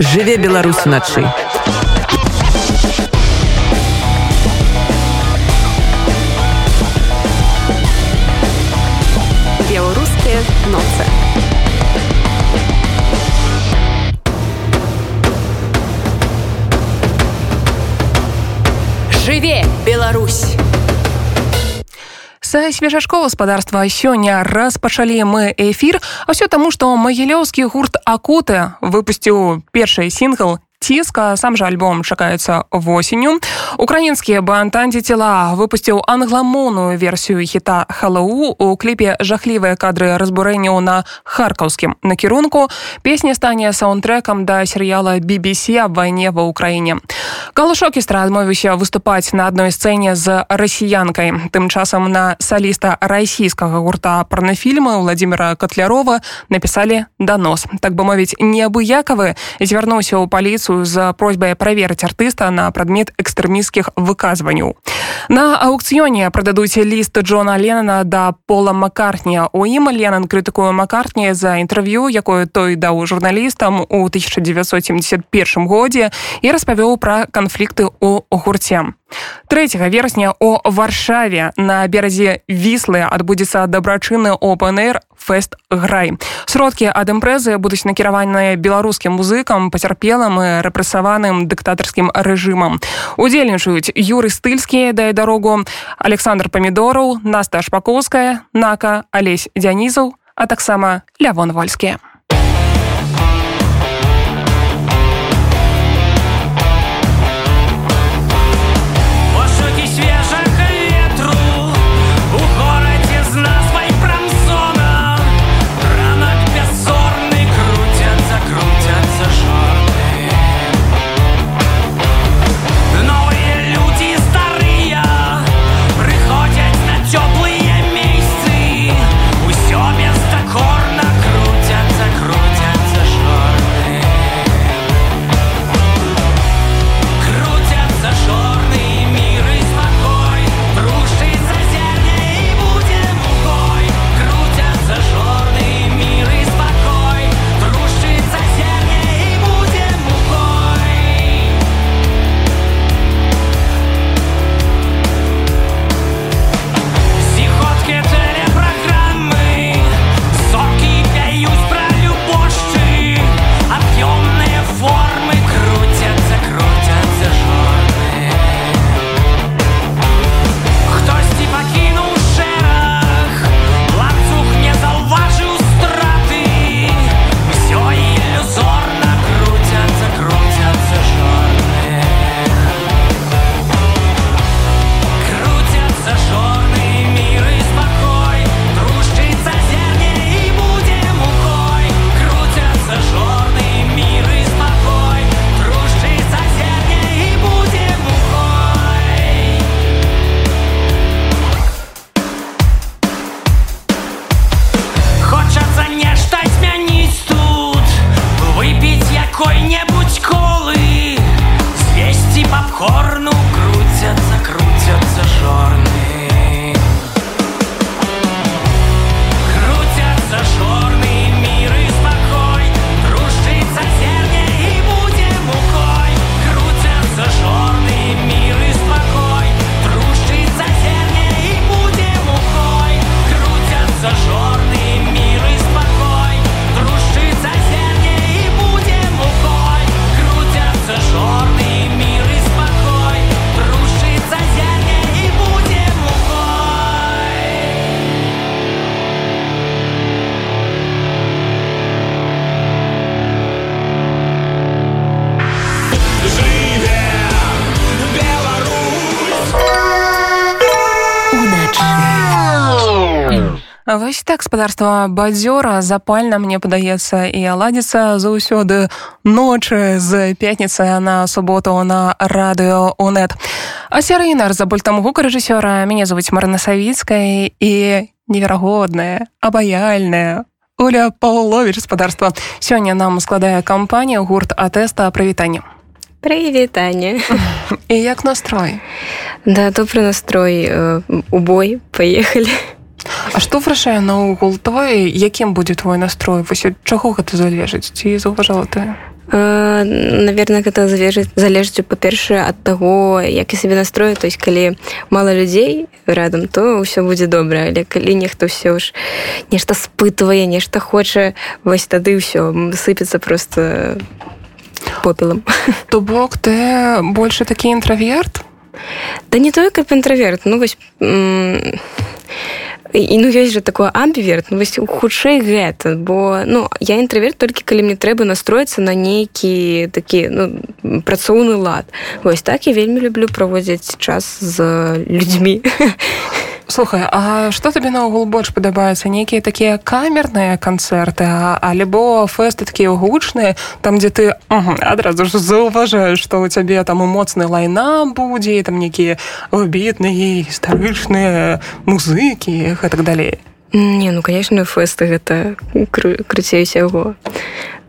[0.00, 1.20] жыве Беларусь уначы.
[9.68, 11.04] Беларускія ноцы.
[19.24, 20.49] Жыве Беларусь!
[22.50, 29.62] Са свежашкова гаспадарства сёння распачалі мы эфір, а ўсё таму, што магілёўскі гурт акуты выпусціў
[29.70, 33.38] першы сінгл ціска сам жа альбом чакаецца восенню.
[33.78, 42.00] Украінскія бантанці цела выпусціў англамоўную версію хіта халау у кліпе жахлівыя кадры разбурэнняў на харкаўскім
[42.02, 42.68] накірунку.
[43.02, 46.96] Песня стане саундтрекам да серыяла BBC аб вайне ва ўкраіне
[47.52, 51.52] калушокістра адмовіўся выступаць на адной сцэне з расіянкай.
[51.52, 59.36] Тым часам на саліста расійскага гурта парнафільмы владимира котлярова напісалі данос так бы мовіць неабыякавы
[59.60, 64.76] звярнуўся ў паліцыю петыцыю з просьбай праверыць артыста на прадмет экстрэміскіх выказванняў.
[65.28, 69.48] На аукцыёне прададуць ліст Джона Ленана да пола Маккартня.
[69.52, 76.10] У ім Ленан крытыкуе Маккартні за інтэрв'ю, якое той даў журналістам у 1971 годзе
[76.42, 78.94] і распавёў пра канфлікты ў гурце.
[79.48, 81.52] 3 верасня о варшаве.
[81.56, 86.16] На беразе віслы адбудзецца дабрачынны опенэр фэст грай
[86.48, 92.80] сродкі ад імпрэзы будуць накіраваныя беларускім музыкам пацярпелым і рэпрэсаваным дыктатарскім рэжымам
[93.20, 95.60] удзельнічаюць юры стыльскія дае дарогу
[95.98, 102.00] александр памідораў наста шпакоўская нака алесь дзянізаў а таксама лявон вольскія
[264.50, 268.90] гаспадарства бадзёра запальна мне падаецца і аладзіцца заўсёды.
[269.22, 273.30] Ночы з пятніцы на суботу на радыё унет
[273.90, 280.44] а серыйнар за бультам гука рэжысёра мяне зовуць марна савіцкая і неверагодная абаяльная
[280.78, 285.10] Оля паўловіч гаспадарства сёння нам складае кампанія гурт атэста.
[285.14, 285.62] Прывітання
[286.20, 287.22] Прывітанне.
[287.88, 288.80] І як настрой?
[289.46, 290.66] Да добры настрой.
[291.30, 292.79] У бой паехалі
[293.32, 296.42] А што вырашае наогул твой якім будзе твой настрой?
[296.42, 297.92] Вось чаго гэта залежыць?
[297.94, 298.94] Ці заўважала ты?
[299.30, 304.16] Наверное гэта залежыць залежыць па-першае ад таго як і сабе настрою.
[304.16, 304.74] То есть калі
[305.10, 307.70] мало людзей рядом то ўсё будзе добра.
[307.70, 308.90] Але калі нехто ўсё ж
[309.54, 313.98] нешта спытвае нешта хоча вось тады ўсё сыпецца просто
[315.06, 315.46] попелам.
[315.90, 318.42] То бок ты больше такі інтраверт?
[319.30, 320.42] Да не той каб інтраверт.
[320.44, 320.74] Ну вось
[322.92, 327.62] і ну ёсць жа такое амбіверт ну, вось хутчэй гэта бо ну я інтраверт толькі
[327.64, 330.42] калі мне трэба настроіцца на нейкі такі ну,
[331.06, 331.86] працоўны лад.
[332.22, 334.58] Вось так я вельмі люблю праводзіць час з
[335.06, 335.62] людзьмі
[336.70, 341.26] слухай А что табе наогул больш падабаецца нейкія такія камерныя канцэрты
[341.60, 347.46] альбо фэсты такія гучныя там дзе ты адразу ж заўважаеш што ў цябе там моцны
[347.46, 349.18] лайна будзе там нейкія
[349.50, 353.38] бедныя гістарычныя музыкі гэтак далей
[353.72, 355.56] не ну конечно фэсты гэта
[355.90, 357.14] круцей усяго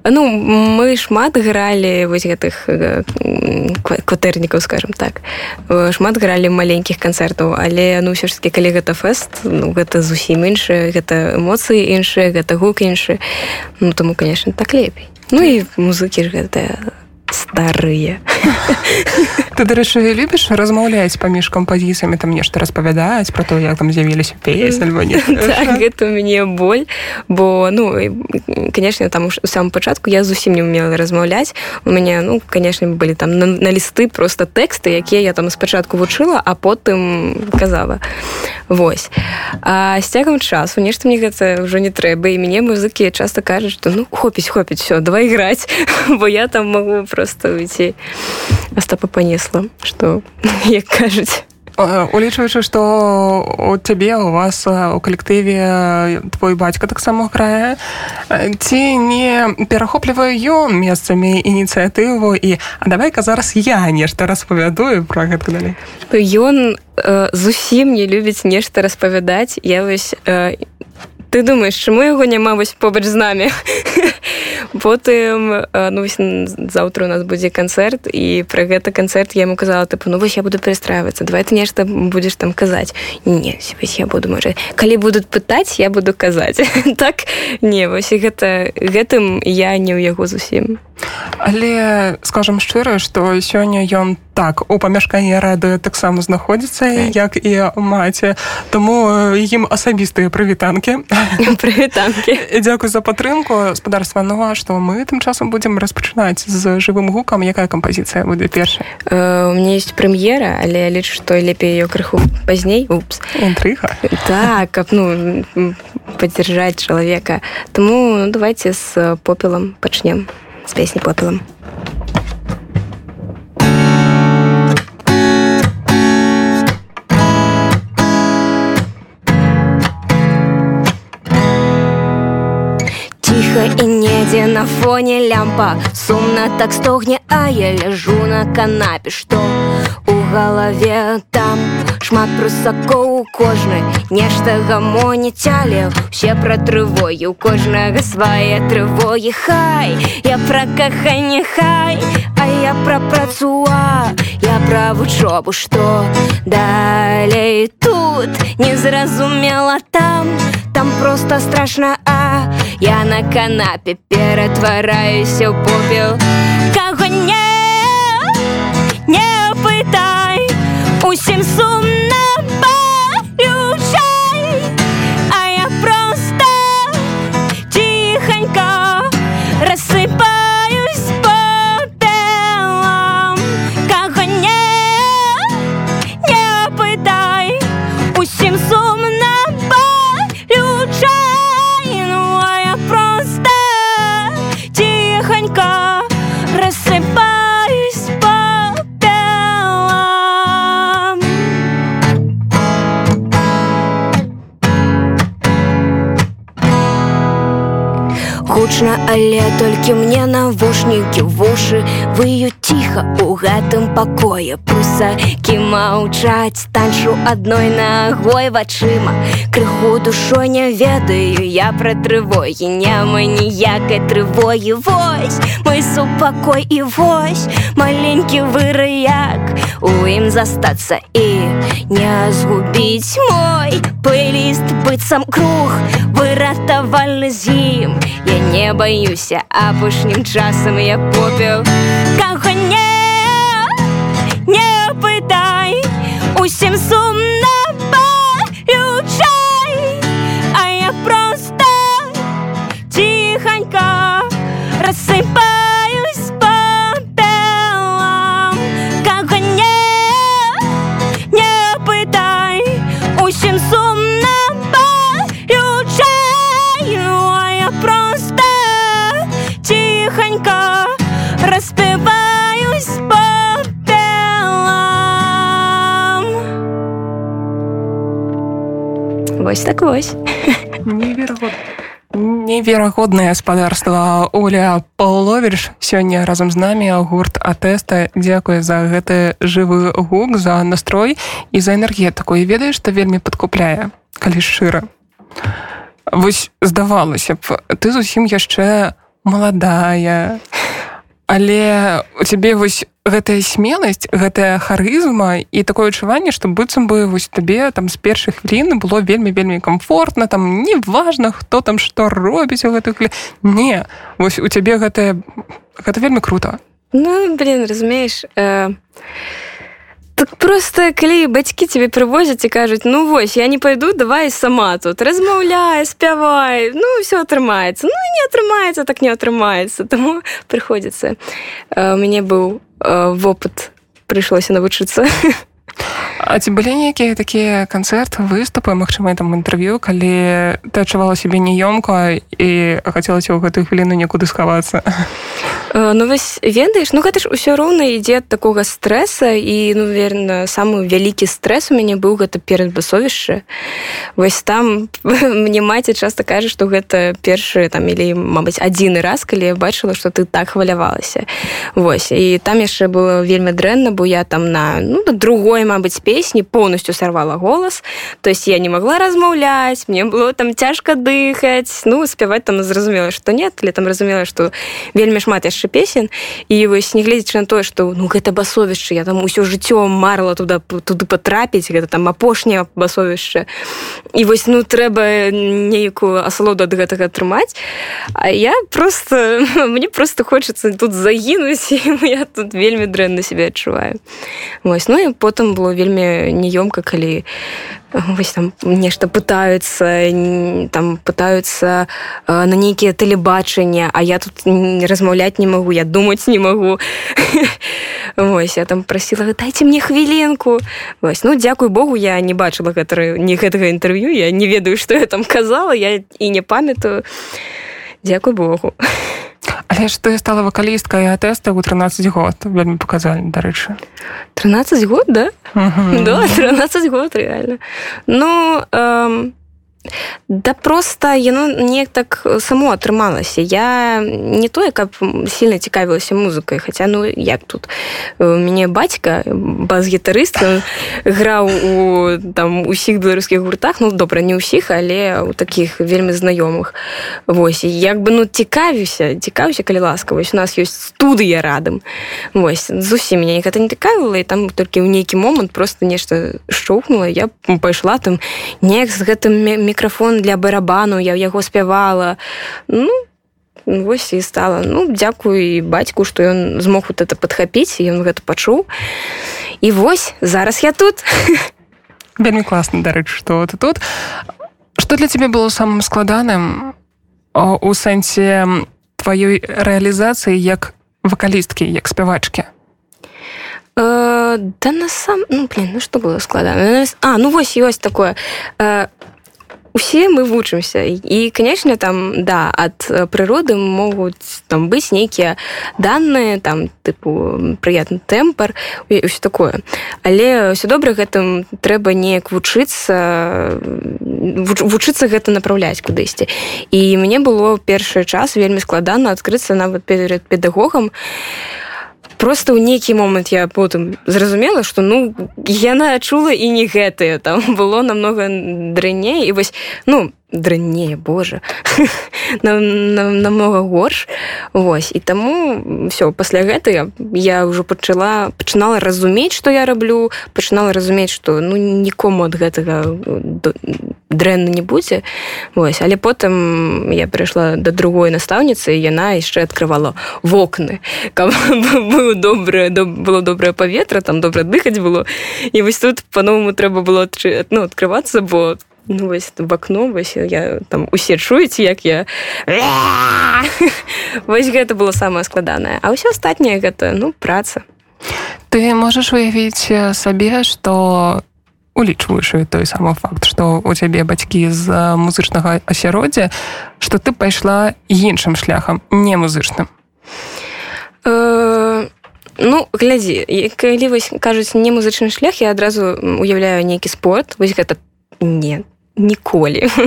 [0.03, 3.03] Ну мы шмат гралі вось гэтых э,
[3.83, 5.21] кватэрнікаў скажем так.
[5.69, 10.45] Шмат гралі маленькіх канцэртаў але ну ўсё ж таки калі гэта фэст ну, гэта зусім
[10.45, 13.21] іншае гэта эмоцыі іншыя гэта гук іншы
[13.79, 15.09] ну таму конечно так лепей.
[15.29, 16.91] Ну і музыкі ж гэта
[17.33, 18.19] старыя
[19.55, 25.01] ты дарэчы любіш размаўляць паміж кампазіцыямі там нешта распавядаць про то як там з'явіліся альбо
[25.47, 26.85] так, гэта у мяне боль
[27.27, 27.95] бо ну
[28.73, 31.55] конечно там у самом пачатку я зусім не умела размаўляць
[31.85, 35.97] у мяне ну конечно былі там на, на лісты просто тэксты якія я там спачатку
[35.97, 37.99] вучыла а потым казала.
[38.67, 39.09] Вось
[39.61, 43.73] а з цягам часу нешта мне гэта ўжо не трэба і мяне музыкі часто кажуць
[43.73, 45.67] што ну хопіць хопіць все давай іграць
[46.09, 47.93] бо я там могу просто просто уйти.
[48.75, 50.23] Остапа понесла что
[50.65, 51.43] як кажуць
[51.77, 52.81] улічваючы што
[53.57, 57.77] у цябе у вас у калектыве твой бацька таксама грае
[58.59, 65.51] ці не перахопліваю ён месцамі ініцыятыву і а давай-ка зараз я нешта распавядую про гэта
[65.51, 65.73] далей.
[66.11, 69.59] Ён э, зусім не любіць нешта распавядаць.
[69.63, 70.57] Я вось э,
[71.31, 73.49] ты думаешь чаму яго няма вось побач з намі
[74.79, 76.05] потым ну
[76.69, 80.37] заўтра у нас будзе канцэрт і пра гэта канцэрт я ему казала тыпу ну вось
[80.37, 82.93] я буду перастраиваться давай ты нешта будзеш там казаць
[83.25, 86.61] не вось я буду можа калі будуць пытаць я буду казаць
[86.97, 87.25] так
[87.61, 90.79] не вось гэта гэтым я не ў яго зусім.
[91.37, 97.15] Але скажем шчыра што сёння ён так у памяшканні радыё таксама знаходзіцца так.
[97.15, 98.35] як і маці.
[98.69, 101.03] Тому ім асабістыя прывітанкі.
[101.61, 102.39] Прывітанкі.
[102.63, 107.41] Дзякуй за падтрымку спадарства ну а што мы тым часам будзем распачынаць з жывым гукам?
[107.41, 112.19] Якая кампазіцыя будзе першая у мне есть прэм'ера але я лічу што лепей ее крыху
[112.47, 112.87] пазней.
[112.89, 113.21] Упс.
[113.35, 113.97] Інтрыга.
[114.27, 115.43] Так каб ну
[116.17, 117.41] паддзяржаць чалавека.
[117.71, 120.27] Тому ну, давайте з попелам пачнем
[120.65, 121.41] з песні попелам
[134.21, 135.75] недзе на фоне лямпа.
[135.93, 139.09] Сумна так стогне а я ляжу на канапе.
[139.09, 139.41] Што
[140.07, 141.57] у галаве там?
[142.01, 149.95] Шмат прусакоў у кожнай нешта гамоніць але все пра трывогі у кожнага свае трывогі хай!
[150.23, 151.97] Я пра каханне хай
[152.41, 156.05] а я пра працуа я пра вучобу што
[156.45, 160.27] далей тут незразумела там
[160.73, 166.17] там просто страшна а я на канапе ператвараюся ў попел
[166.73, 167.47] каго не
[169.05, 170.49] не пытай
[171.05, 172.25] усім сумна
[172.65, 174.41] палючай
[175.29, 176.49] а я просто
[177.69, 178.69] тихонько
[179.61, 180.40] рассыпаюсь
[208.81, 211.83] гучна але толькі мне навушнікі вушы
[212.17, 219.13] выю ціха у гэтым пакоі прусакі маўчаць танчу адной нагой вачыма
[219.53, 225.39] крыху душой не ведаю я пра трывогі няма ніякай трывогі вось.
[225.65, 227.47] Мой супакой і вось.
[227.75, 229.57] Маленькі выраяк.
[229.81, 231.27] У ім застацца і
[231.89, 235.71] не згубіць мой плейліст быццам круг.
[236.07, 237.93] вы выратавальны з ім
[238.29, 241.65] я не баюся апошнім часам я попіл
[242.19, 242.93] каха не
[244.45, 245.81] не пытай
[246.37, 247.55] усім сумна
[247.93, 249.73] палючай
[250.53, 251.65] а я просто
[252.93, 254.21] тихонька
[254.85, 255.50] рассыпаюсь
[270.11, 270.85] тихонька
[271.47, 274.25] распеваюсь по пелам
[279.43, 280.13] Вось так вось.
[280.85, 281.51] Неверагодна.
[282.13, 290.37] Неверагоднае гаспадарства Оля Паўловіч сёння разам з намі гурт атэста дзякуе за гэты жывы гук
[290.37, 291.17] за настрой
[291.51, 292.35] і за энергетыку.
[292.35, 293.89] І ведаеш што вельмі падкупляе
[294.19, 294.83] калі шчыра.
[296.11, 300.39] Вось здавалася б ты зусім яшчэ маладая
[301.31, 307.31] але у цябе вось гэтая смеласць гэтая харызма і такое адчуванне што быццам бы вось
[307.31, 312.65] табе там з першых хвілін было вельмі вельмі комфортна там неважна хто там што робіць
[312.67, 312.99] у гэтых
[313.41, 313.85] не
[314.19, 315.23] вось у цябе гэтае
[315.79, 316.59] гэта вельмі круто.
[316.91, 318.75] Ну блин разумееш э,
[320.21, 324.77] так просто калі бацькі тебе прывозяць і кажуць ну вось я не пойду давай сама
[324.77, 331.93] тут размаўляй спявай ну все атрымаецца ну не атрымаецца так не атрымаецца таму прыходзіцца э,
[331.93, 333.71] у мяне быў э, вопыт
[334.05, 335.09] прыйшлося навучыцца
[336.19, 342.21] А ці былі нейкія такія канцэрты выступы магчыма там інтэрв'ю калі ты адчувала сябе неёмка
[342.37, 342.51] і
[342.85, 344.85] хацелася ў гэтую хвіліну некуды схавацца?
[345.73, 349.87] Э, Ну вось ведаеш ну гэта ж ўсё роўна ідзе ад такога стрэса і ну
[349.87, 353.47] верна самы вялікі стрэс у мяне быў гэта перад басовішча
[354.19, 359.51] вось там мне маці часта кажа што гэта першы там или мабыць адзіны раз калі
[359.51, 361.23] я бачыла што ты так хвалявалася.
[361.75, 365.15] Вось і там яшчэ было вельмі дрэнна бо я там на ну да
[365.71, 367.83] другой мабыць песні поўнасцю сарвала голас
[368.21, 373.11] то есть я не могла размаўляць мне было там цяжка дыхаць ну спяваць там зразумела
[373.11, 374.51] што нет але там разумела што
[374.93, 376.09] вельмі шмат яшчэ песен.
[376.49, 380.35] І вось не гледзячы на тое што ну гэта басовішча я там усё жыццё марла
[380.35, 383.45] туда туды патрапіць гэта там апошняе басовішча
[384.13, 387.55] і вось ну трэба нейкую асалоду ад гэтага атрымаць.
[388.13, 393.99] А я просто мне просто хочется тут загінуць я тут вельмі дрэнна себе адчуваю.
[394.63, 397.23] Вось ну і потым было вельмі неёмка калі
[397.93, 400.09] вось там нешта пытаются
[400.71, 401.87] там пытаются
[402.27, 406.79] э, на нейкія тэлебачання а я тут не размаўляць не могу я думаць не могу
[408.17, 410.59] Вось я там прасіла дайте мне хвілінку
[411.01, 414.93] Вось ну дзякуй Богу я не бачыла гэта не гэтага інтэрв'ю я не ведаю што
[414.93, 417.03] я там казала я і не памятаю.
[418.03, 418.73] Дзякуй Богу
[419.71, 422.35] Але ж ты стала вакалісткай атэста ў 13 год.
[422.43, 423.79] Вельмі паказалі дарэчы.
[424.35, 425.31] 13 год да?
[425.55, 427.57] Да 13 год реально
[428.07, 429.33] ну эм,
[430.27, 434.95] да просто яно неяк так само атрымалася я не тое каб
[435.27, 437.67] сильно цікавілася музыкай хаця ну як тут
[438.19, 440.37] у мяне бацька бас-гітарыст
[441.05, 446.73] граў у там усіх беларускіх гуртах ну добра не ўсіх але у таких вельмі знаёмых
[447.25, 451.81] восьось як бы ну цікавіўся цікаўся калі ласка вось у нас ёсць студыя радам
[452.33, 457.09] вось зусім мяне гэта не цікавіла і там толькі ў нейкі момант просто нешта шчоўкнула
[457.09, 458.21] я пайшла там
[458.61, 459.33] неяк з гэтым
[459.71, 462.19] мікрафон для барабану я ў яго спявала.
[462.67, 462.91] Ну
[463.65, 468.19] вось і стала ну дзякую і бацьку што ён змог вот это падхапіць ён гэта
[468.25, 468.67] пачуў
[469.61, 471.03] і вось зараз я тут.
[472.19, 473.79] Вельмі класна дарэчы што ты тут.
[474.75, 476.75] Что для цябе было самым складаным
[477.33, 478.67] у сэнсе
[478.99, 480.75] тваёй рэалізацыі як
[481.07, 482.51] вакалісткі як спявачкі
[483.81, 488.17] Э, да на сам ну блин ну что было складана а ну вось ёсць такое
[488.59, 488.87] э,
[489.73, 495.37] усе мы вучымся і канечне там да ад прыроды могуць там быць нейкія
[495.77, 498.53] данные там тыпу прыятны тэмпар
[498.89, 499.63] ўсё такое.
[500.03, 503.59] Але ўсё добра гэтым трэба неяк вучыцца
[504.61, 506.27] вучыцца гэта направляць кудысьці.
[506.71, 510.91] І мне было першы час вельмі складана адкрыцца нават перад педагогам
[512.17, 515.15] просто ў нейкі момант я потым зразумела что ну
[515.45, 517.19] яна чула і не гэтае.
[517.19, 518.27] Там было намного
[518.73, 519.53] дрэнней і вось
[519.85, 521.41] ну дрэннее Боже.
[522.43, 524.07] Намного горш.
[524.53, 530.73] Вось і таму все пасля гэтага я ўжо пачала пачынала разумець што я раблю пачынала
[530.73, 532.95] разумець што ну нікому ад гэтага
[534.09, 535.03] дрэнна не будзе.
[535.55, 540.79] Вось але потым я прыйшла да другой настаўніцы яна яшчэ открывала вокны.
[541.13, 541.33] Каб
[541.91, 545.05] было добрае было добрае паветра там добра дыхаць было.
[545.51, 547.09] І вось тут по-новаму трэба было
[547.49, 548.57] ну, открывацца бо
[548.87, 552.05] ну вось в окно вось я там усе чуеце як я.
[554.27, 555.79] Вось гэта было самое складанае.
[555.81, 557.63] А ўсё астатняе гэта ну праца.
[558.49, 561.23] Ты можаш уявіць сабе что
[561.73, 566.31] улічваеш той самы факт что у цябе бацькі з музычнага асяроддзя
[566.79, 569.69] что ты пайшла іншым шляхам не музычным.
[571.05, 571.87] Э,
[572.37, 577.35] Ну глядзі калі вось кажуць не музычны шлях я адразу уяўляю нейкі спорт.
[577.37, 577.77] Вось гэта
[578.21, 579.67] нет ніколі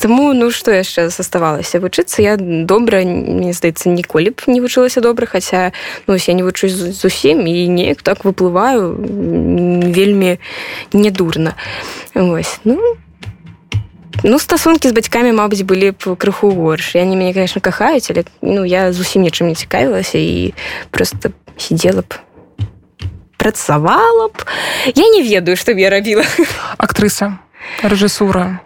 [0.00, 5.26] Таму ну што яшчэ заставалася вучыцца я добра мне здаецца ніколі б не вучылася добра
[5.26, 5.72] хаця
[6.06, 8.96] ну, я не вучусь зусім і неяк так выплываю
[9.92, 10.38] вельмі
[10.92, 11.52] недурна
[12.14, 12.80] Вось ну.
[14.24, 18.24] Ну стасункі з бацькамі мабыць былі б крыху горш я не мяне конечно кахаюць але
[18.40, 20.54] ну я зусім нічым не цікавілася і
[20.90, 22.16] просто сидела б
[23.38, 24.44] працавала б.
[24.94, 26.24] Я не ведаю што я рабіла
[26.76, 27.38] актрыса
[27.82, 28.60] рэжысура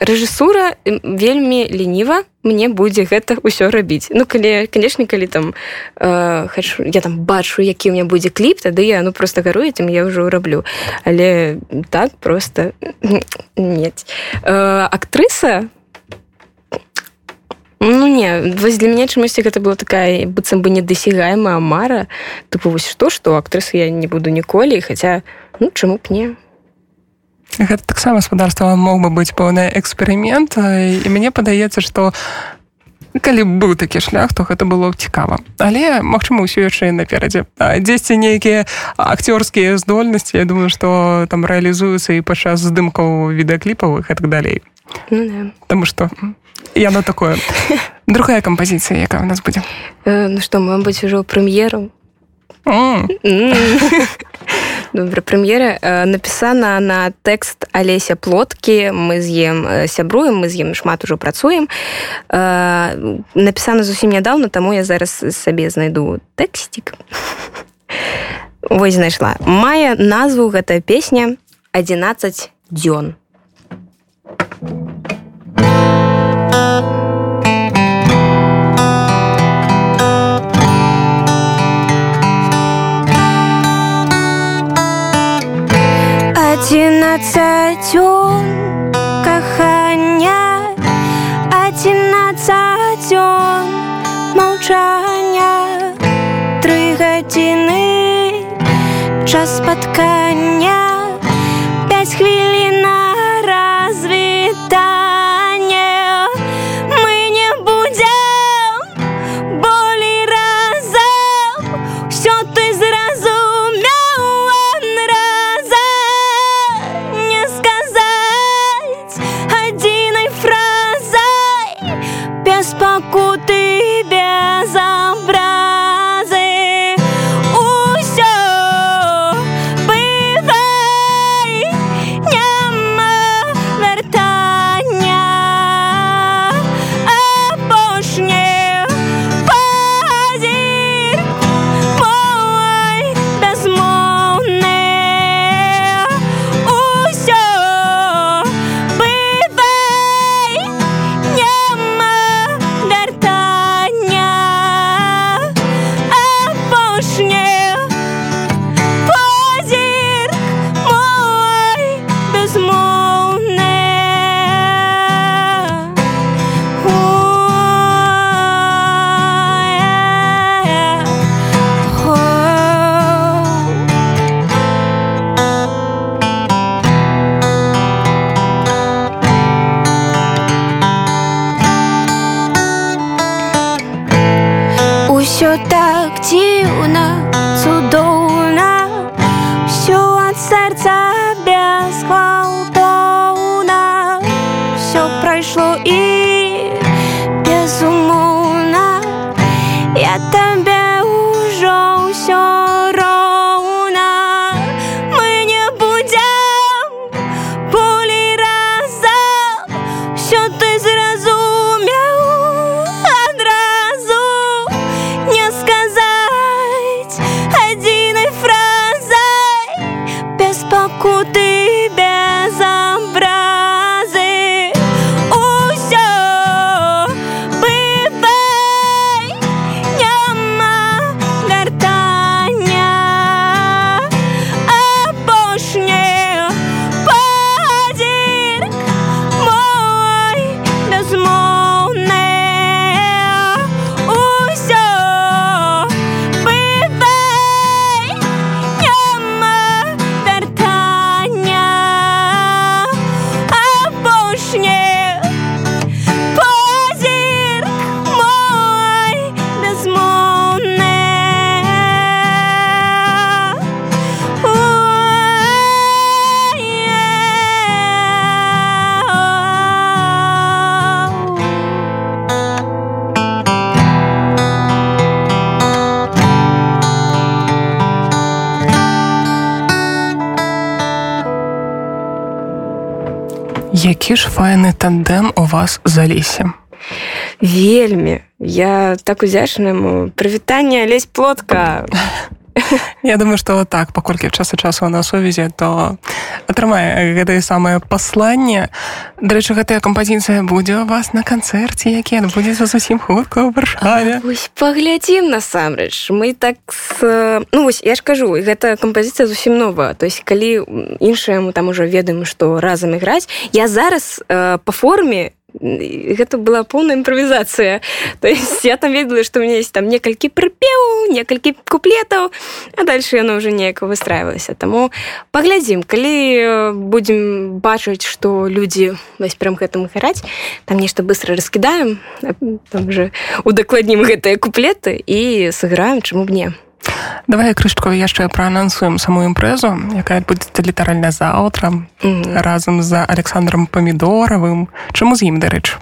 [0.00, 5.54] рэжысура вельмі лініва мне будзе гэта ўсё рабіць ну калі канешне калі там
[5.96, 9.70] э, хочу я там бачу які у меня будзе кліп тады я ну просто гарую
[9.70, 10.64] этим я ўжо раблю
[11.04, 11.58] але
[11.90, 12.72] так просто
[13.56, 14.06] нет.
[14.42, 15.70] Э, актрыса
[17.82, 22.12] Ну не вось для мяне чамусьці гэта была такая быццам бы недасягаемая мара
[22.52, 25.24] тыпу вось што што актрысы я не буду ніколі хаця
[25.60, 26.36] ну чаму б не
[27.56, 32.12] гэта таксама гаспадарства мог бы быць пэўны эксперымент і мне падаецца што
[33.16, 37.48] калі быў такі шлях то гэта было цікава але магчыма ўсё яшчэ наперадзе.
[37.56, 38.68] Дзесьці нейкія
[39.00, 44.60] акцёрскія здольнасці Я думаю што там рэалізуюцца і падчас здымкаў відэакліпавых і так далей
[45.10, 45.50] ну, да.
[45.66, 46.10] Таму што
[46.74, 47.36] яно такое.
[48.06, 49.62] Другая кампазіцыя якая у нас будзе
[50.04, 51.90] э, ну што мабыць ужо прэм'еру
[54.92, 60.66] добра прэм'ера э, напісана на тэкст алеся плоткі мы з ем э, сябруем мы з
[60.66, 61.68] ем шмат ужо працуем.
[62.28, 66.94] Напісана зусім нядаўна таму я зараз сабе знайду тэксцік
[68.68, 69.36] вось знайшла.
[69.40, 71.36] Мае назву гэтая песня
[71.72, 73.14] 11 дзён
[86.60, 88.44] Одиннадцать он
[89.24, 90.60] кахання,
[91.48, 93.66] одиннадцать он
[94.36, 95.94] молчання,
[96.60, 98.44] три гадзіны
[99.24, 100.29] час спаткання,
[185.40, 187.19] все так дивно
[283.72, 286.52] які ж файны тандем у вас за лесе
[287.40, 288.20] вельмі.
[288.38, 291.86] Я так удзячнаму прывітанне лезь плотка
[293.02, 295.98] Я думаю што так паколькі часу часу на сувязі то
[296.46, 298.68] атрымае гэтае самае пасланне.
[299.20, 304.20] Дарэчы гэтая кампазіцыя будзе у вас на канцэрце які адбудзецца зусім хутка ў варшаве.
[304.54, 306.10] Паглядзім насамрэч.
[306.10, 307.44] Мы так с...
[307.52, 310.64] ну вось я ж кажу гэта кампазіцыя зусім нова то есть калі
[311.00, 316.62] іншае мы там ужо ведаем што разам іграць я зараз э, по форме гэта была
[316.64, 317.80] поўная імправізацыя
[318.20, 322.30] то есть я там ведала што у меня есть там некалькі прыпеў некалькі куплетаў
[322.76, 324.90] а дальше яно уже неяк выстраивалася таму
[325.30, 330.22] паглядзім калі э, будзем бачыць што людзі вось прям гэтым гараць
[330.64, 332.00] там нешта быстро раскідаем
[332.70, 333.12] там же
[333.44, 336.52] удакладнім гэтыя куплеты і сыграем чаму б не
[337.26, 342.42] давай крышку яшчэ праанансуем саму імпрэзу якая адбудзецца літаральна заўтра mm -hmm.
[342.42, 345.78] разам з александром памідоравым чаму з ім дарэчы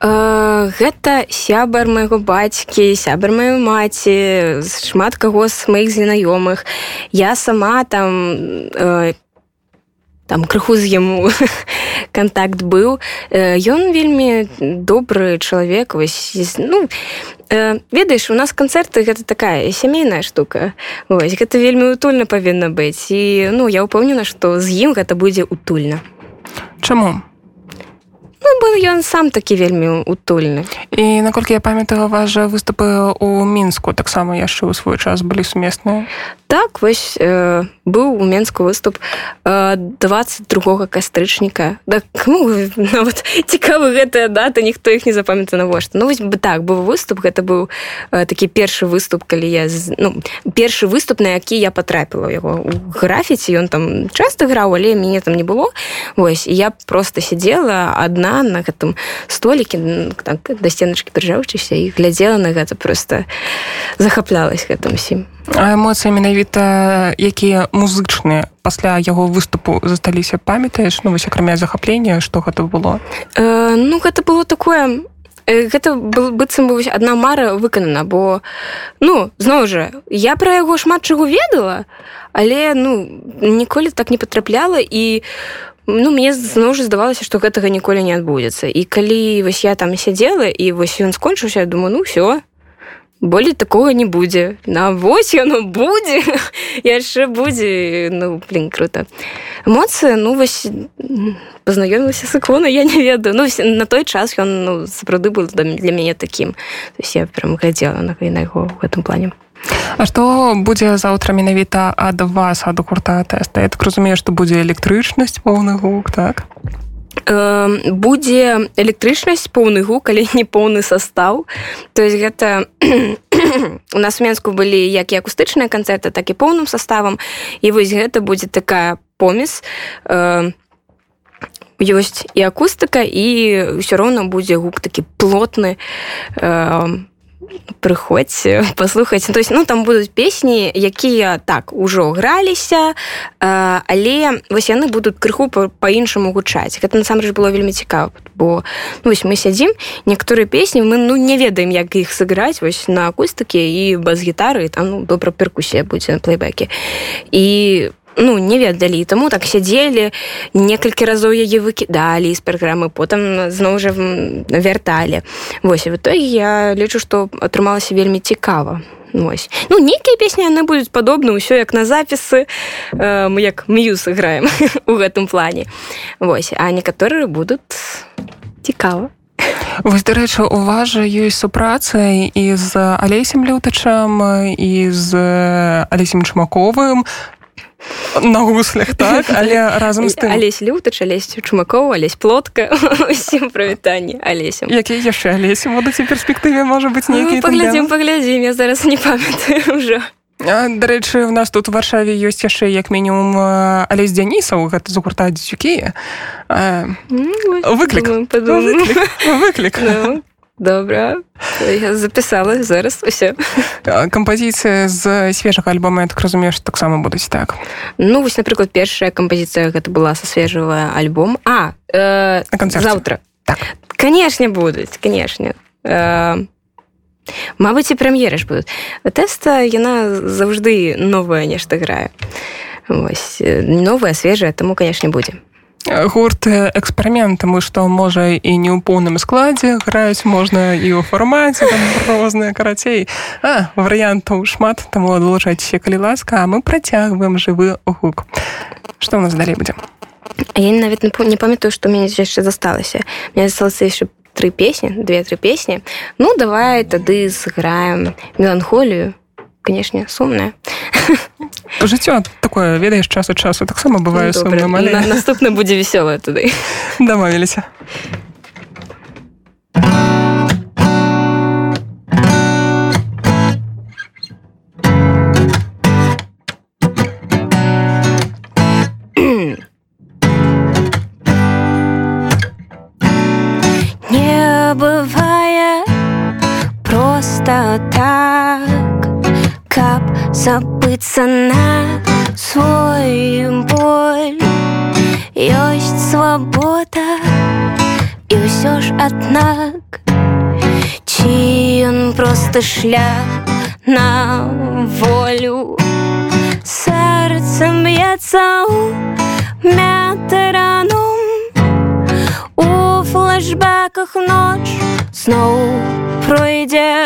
[0.00, 6.64] гэта сябар майго бацькі сябар маю маці шмат каго з маіх знаёмых.
[7.10, 8.70] Я сама там
[10.26, 11.30] там крыху з яму
[12.12, 13.00] контакт быў.
[13.32, 16.88] Ён вельмі добры чалавек вось ну
[17.50, 20.74] ведаеш у нас канцэрты гэта такая сямейная штука.
[21.08, 25.44] Вось гэта вельмі утульна павінна быць і ну я ўпэўнена што з ім гэта будзе
[25.44, 26.00] утульна
[26.84, 27.22] чаму
[28.44, 30.68] Ну, быў ён сам такі вельмі утульны.
[30.92, 35.40] І наколькі я памятаю вас жа выступы у мінску таксама яшчэ ў свой час былі
[35.40, 36.04] сумесныя?
[36.46, 39.00] Так вось э, быў у менску выступ
[39.44, 41.80] э, 22 кастрычніка.
[41.86, 45.96] Да кому нават цікавы гэтая дата ніхто іх не запамята навошта.
[45.96, 47.72] Ну вось бы так быў выступ гэта быў
[48.12, 50.20] э, такі першы выступ калі я ну,
[50.52, 53.56] першы выступ на які я потрапіла яго у графіці.
[53.56, 55.72] Ён там часто граў але мяне там не было.
[56.16, 58.96] Вось я просто сидела одна на гэтым
[59.28, 63.24] столікі так, да сценачкі прыжаўчыся і глядзела на гэта просто
[63.98, 71.04] захаплялась гэтым усім эмоцыі менавіта якія музычныя пасля яго выступу засталіся памятаеш?
[71.04, 73.00] Ну вось акрамя захаплення што гэта было?
[73.36, 75.04] Э, ну гэта было такое
[75.46, 78.40] гэта был быццам бы одна мара выканана бо
[79.00, 81.84] ну зноў жа я пра яго шмат чаго ведала
[82.32, 83.04] але ну
[83.40, 85.22] ніколі так не патрапляла і
[85.86, 89.96] ну мне зноў жа здавалася што гэтага ніколі не адбудзецца і калі вось я там
[89.96, 92.42] сядзела і вось ён скончыўся думаю ну все
[93.24, 96.22] болей такого не будзе на вось яно будзе
[96.84, 99.06] яшчэ будзе ну блин круто.
[99.66, 100.66] Эмоцыі ну вось
[101.64, 103.34] пазнаёмілася сыклона я не ведаю.
[103.34, 106.54] Ну на той час ён ну, сапраўды был для мяне таким.
[107.14, 109.32] Я прям глядзела на на яго в гэтым плане
[109.96, 114.60] А што будзе заўтра менавіта ад вас ад гурта тэста я так разумею што будзе
[114.62, 116.46] электрычнасць поўны гук так?
[117.24, 121.46] Будзе электрычнасць поўны гук але не поўны состав.
[121.94, 122.66] То есть гэта
[123.94, 127.18] у нас менску былі як і акустычныя канцэрты так і поўным составам
[127.60, 129.62] і вось гэта будзе такая помес
[131.78, 133.26] ёсць і акустыка і
[133.78, 135.76] ўсё роўна будзе гук такі плотны
[137.80, 142.94] прыходзьце паслухаць то есть ну там будуць песні якія так ужо граліся
[143.38, 146.80] але вось яны будуць крыху по-іншаму гучаць.
[146.80, 148.64] Гэта насамрэч было вельмі цікава бо
[149.04, 149.72] ну, вось мы сядзім
[150.06, 154.90] некаторыя песні мы ну не ведаем як іх сыграць вось на акустыкі і бас-гітары там
[154.90, 156.68] ну, добра перкусія будзе на плейбеке
[157.30, 160.10] і у ну не ведалі таму так сядзелі
[160.54, 165.22] некалькі разоў яе выкідалі з праграмы потым зноў жа вярталі
[165.62, 168.82] восьось в той я лічу што атрымалася вельмі цікава
[169.14, 169.48] Ось.
[169.70, 172.50] ну нейкія песні яны будуць падобны ўсё як на запісы
[172.98, 174.50] э, мы як м'юз граем
[174.86, 175.70] у гэтым плане.
[176.18, 177.62] Вось а некаторыя будуць
[178.62, 179.14] цікава
[179.82, 184.18] Вось дарэчы у вас жа ёсць супраца і з алесем лютачам
[184.50, 185.10] і з
[185.90, 187.06] алесем чмаковым
[188.22, 189.26] на гуслях так?
[189.28, 192.70] Але разам з тым алесь лютач алесь чумакова алесь плотка.
[193.10, 198.52] Усім прывітанне алесем якія яшчэ алесе будуць у перспектыве можа быць нейкі паглядзім паглядзім я
[198.54, 200.00] зараз не памятаю ўжо
[200.44, 203.38] дарэчы у нас тут варшаве ёсць яшчэ як мінімум
[203.88, 205.92] алесь дзянісаў гэта з гурта дзюкі
[207.78, 208.06] выклік
[209.42, 209.76] выклік
[210.58, 211.16] добра.
[211.80, 213.34] Я запісала зараз усе
[213.84, 217.54] кампазіцыя з свежага альбома я так разумееш таксама будуць так?
[217.98, 223.58] Ну вось напрыклад першая кампазіцыя гэта была са свежага альбом а э, завтра так.
[223.96, 225.54] Канешне будуць канешне.
[225.84, 226.46] Э,
[227.58, 228.68] Мабыць і прэм'еры ж будуць.
[229.02, 232.12] Тэста яна заўжды новая нешта грае.
[232.86, 235.40] Вось, новая свежая таму канешне будзе
[235.84, 241.68] гурт эксперымент таму што можа і не ў поўным складзе граюць можна і ў фармаце
[242.08, 243.04] розныя карацей
[243.76, 248.24] варыянтаў шмат таму адлучайцеся калі ласка а мы працягваем жывы гук
[248.98, 249.76] што ў нас далей будзе
[250.56, 253.04] я нават не памятаю што мяне яшчэ засталася
[253.36, 255.84] мне засталася яшчэ тры песні две-тры песні
[256.18, 259.14] ну давай тады сыграем меланхолію
[259.64, 260.52] канешне сумная.
[261.80, 263.66] Жыццё такое ведаеш час ад часу.
[263.66, 264.92] Таксама бывае ну, сумным, але...
[264.92, 266.52] На, наступна будзе весёлая туды
[267.00, 267.64] дамовіліся.
[269.74, 270.13] Не
[290.44, 292.00] забыцца на
[292.36, 294.36] свой боль.
[295.32, 297.16] Ёсць свабода
[298.28, 300.04] і ўсё ж аднак
[301.08, 301.32] ці
[301.88, 303.24] ён просто шлях
[303.88, 304.44] на
[305.00, 305.80] волю.
[306.60, 308.44] Сэрцам б'ецца
[309.64, 311.03] мятэраном у
[313.44, 314.64] флэшбэках ноч
[315.12, 315.58] зноў
[316.24, 317.04] пройдзе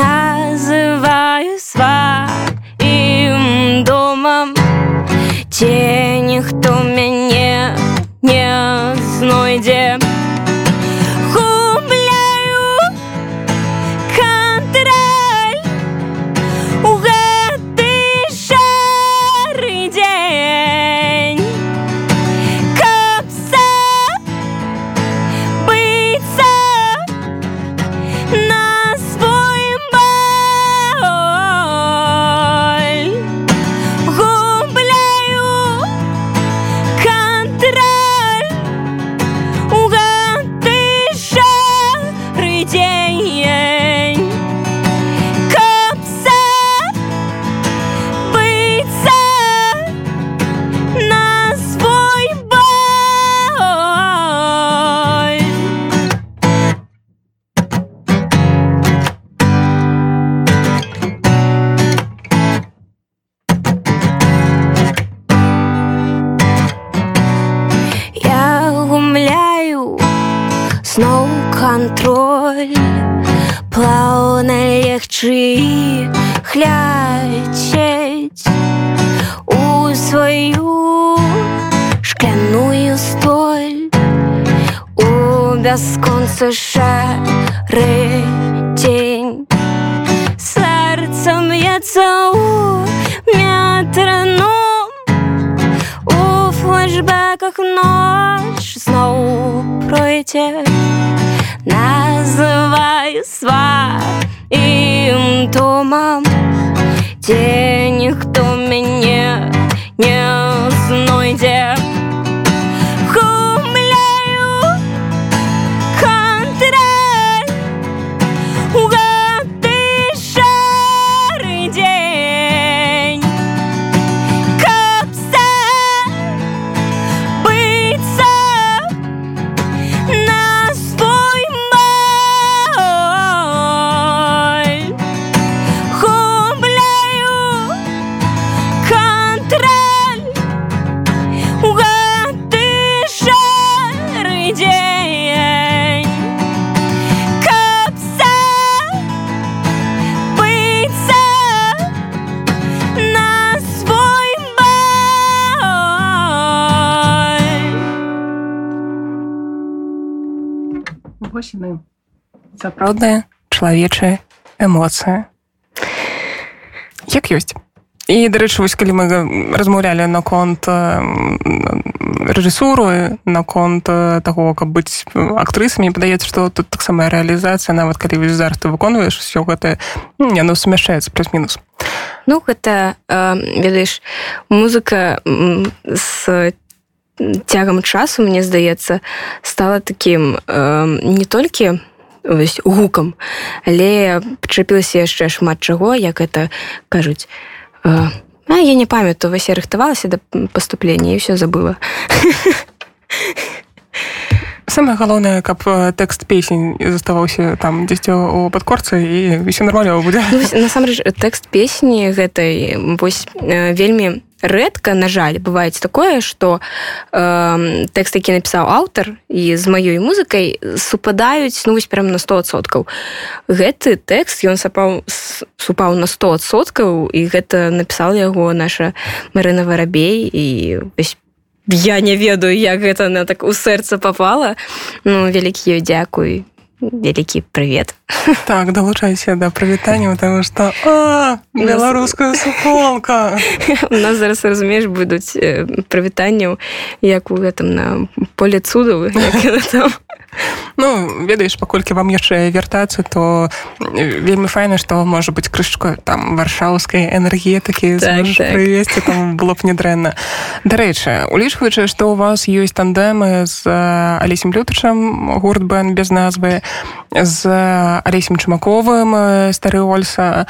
[0.00, 3.44] называю сваім
[3.84, 4.54] домам
[5.50, 5.68] Ці
[6.24, 7.76] ніхто мяне
[8.22, 8.48] не
[9.18, 10.05] знойдзе
[86.36, 87.96] бясконца шары
[88.76, 89.48] дзень
[90.38, 92.84] сэрцам яца у
[93.32, 94.88] метраном
[96.04, 99.16] у флэшбэках ноч зноў
[99.88, 100.46] пройдзе
[101.64, 105.24] называю сваім
[105.56, 106.20] домам
[107.24, 109.24] дзе ніхто мяне
[109.96, 110.45] не
[161.56, 161.80] Яны.
[162.60, 164.20] сапраўдная чалавечая
[164.60, 165.28] эмоцыя.
[167.08, 167.56] Як ёсць.
[168.06, 169.08] І дарэчы вось калі мы
[169.56, 170.68] размаўлялі наконт
[172.28, 178.60] рэжысуру наконт таго каб быць актрысамі падаецца што тут таксама рэалізацыя нават калі вось зараз
[178.60, 179.80] ты выконваеш все гэта
[180.20, 181.58] ну сумяшчаецца плюс-мінус.
[182.26, 184.02] Ну гэта э, ведаеш
[184.50, 186.52] музыка м, з
[187.46, 189.00] цягам часу мне здаецца
[189.42, 191.80] стала такім э, не толькі
[192.24, 193.14] вось, гукам
[193.64, 196.50] але пачапілася яшчэ шмат чаго як это
[196.88, 197.28] кажуць.
[197.84, 198.08] Э,
[198.48, 200.18] а я не памятаю вось я рыхтавалася да
[200.52, 201.76] паступлення і все забыла.
[204.68, 210.20] Самае галоўнае каб э, тэкст песень заставаўся там дзесьці у падкорцы і ўсё нармалёва будзе.
[210.28, 216.60] Ну, насамрэч тэкст песні гэтай вось э, вельмі рэдка на жаль бываецца такое что
[217.12, 222.86] э, тэкст які напісаў аўтар і з маёй музыкай супадаюць ну вось прям на 100соткаў
[223.48, 225.04] гэты тэкст ён сапаў
[225.56, 228.92] супаў на 100соткаў і гэта напісал яго наша
[229.32, 230.46] Марына варабей і
[230.96, 231.16] вось
[231.66, 234.56] я не ведаю як гэта на так у сэрца попала
[235.04, 236.44] ну вялікі ёй дзякуй
[236.80, 237.94] вялікі прывет
[238.46, 240.72] так далучайся да прывітання потому что
[241.54, 243.38] беларуская суполка
[243.90, 245.36] у нас зараз разумееш будуць
[245.88, 246.58] прывітанняў
[247.00, 249.12] як у гэтым на поле цудавы
[249.72, 249.90] там
[250.76, 253.48] Ну ведаеш паколькі вам яшчэ вяртацца то
[253.80, 258.52] вельмі файна што можа быць крышка там варшаўскай энергетыкі так, так.
[258.52, 260.12] прывесці там было б недрэнна
[260.68, 263.64] дарэчы улічваючы што у вас ёсць тандэмы з
[264.20, 266.60] алесем лютачам гурт бэн без назвы
[267.10, 267.40] з
[268.04, 270.46] алесем чумаковым стары ольса.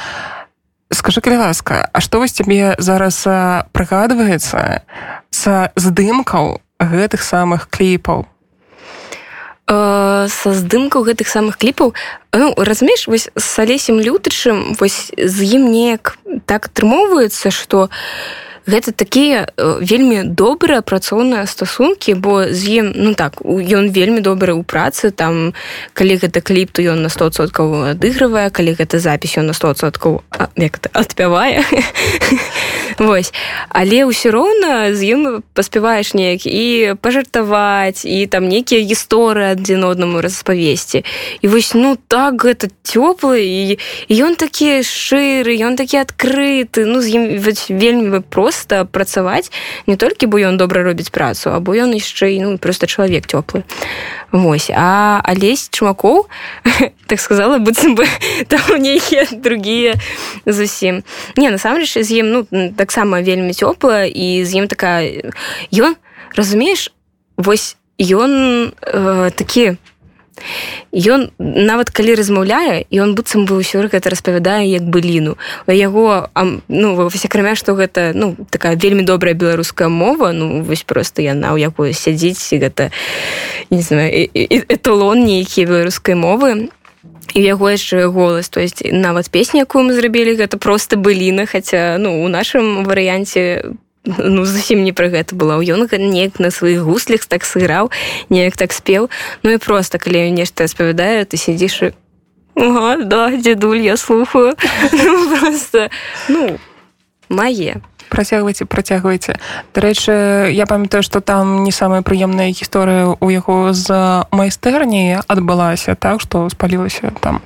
[0.91, 3.23] Скажи калі ласка А што вось цябе зараз
[3.71, 4.83] прыгадваецца
[5.31, 8.27] са здымкаў гэтых самых кліпаў
[9.67, 11.91] Э, са здымкаў гэтых самых кліпаў.
[12.31, 16.15] Ну, разумееш вось з алесем лютачым вось з ім неяк
[16.47, 17.91] так атрымоўваецца што
[18.67, 24.51] гэта такія э, вельмі добрыя працоўныя стасункі бо з ім ну так ён вельмі добры
[24.53, 25.55] ў працы там
[25.95, 30.19] калі гэта кліп то ён на 100соткаў адыгрывае калі гэта запіс ён на 100соткаў
[30.59, 31.63] як адпявае.
[32.97, 33.31] Вось.
[33.69, 35.21] Але ўсё роўна з ім
[35.53, 41.05] паспяваеш неяк і пажартаваць і там нейкія гісторыі адзін однаму распавесці.
[41.41, 43.77] І вось ну так гэта цёплы і
[44.09, 47.23] ён такі шчыры ён такі адкрыты ну з ім
[47.69, 49.51] вельмі проста працаваць.
[49.87, 53.63] Не толькі бо ён добра робіць працу або ён яшчэ і ну просто чалавек цёплы.
[54.31, 54.71] Вось.
[54.73, 56.27] А алесь чумакоў
[57.07, 58.05] так сказала быццам бы
[58.47, 59.95] там нейкія другія
[60.45, 61.03] зусім.
[61.37, 62.39] Не насамрэч з ім ну
[62.73, 65.31] таксама вельмі цёпла і з ім такая
[65.73, 65.95] ён
[66.35, 66.91] разумееш
[67.37, 69.77] вось ён э, такі
[70.93, 75.37] ён нават калі размаўляе і он быццам бы ўсё гэта распавядае як быліну.
[75.67, 76.29] Яго
[76.67, 81.67] ну акрамя што гэта ну такая вельмі добрая беларуская мова ну вось просто яна ў
[81.67, 82.91] якую сядзіць гэта
[83.69, 86.69] не знаю эталон нейкія беларускай мовы.
[87.35, 92.23] Яго яшчэ голас то есть нават песня якую мы зрабілі гэта просто быліна хаця ну
[92.23, 93.75] у нашым варыянце
[94.17, 97.91] ну зусім не пра гэта была ён неяк на сваіх гуслях так сыграў
[98.29, 99.09] неяк так спеў.
[99.43, 101.91] Ну і просто калі нешта распавядаю ты сядзіш
[102.55, 104.55] ага, да дзедуль я слухаю
[104.91, 105.89] ну, просто
[106.29, 106.57] ну
[107.29, 109.39] мае працягвайце працягвайце.
[109.75, 113.89] Дарэчы я памятаю што там не самая прыемная гісторыя у яго з
[114.31, 117.41] майстэрні адбылася так што спалілася там.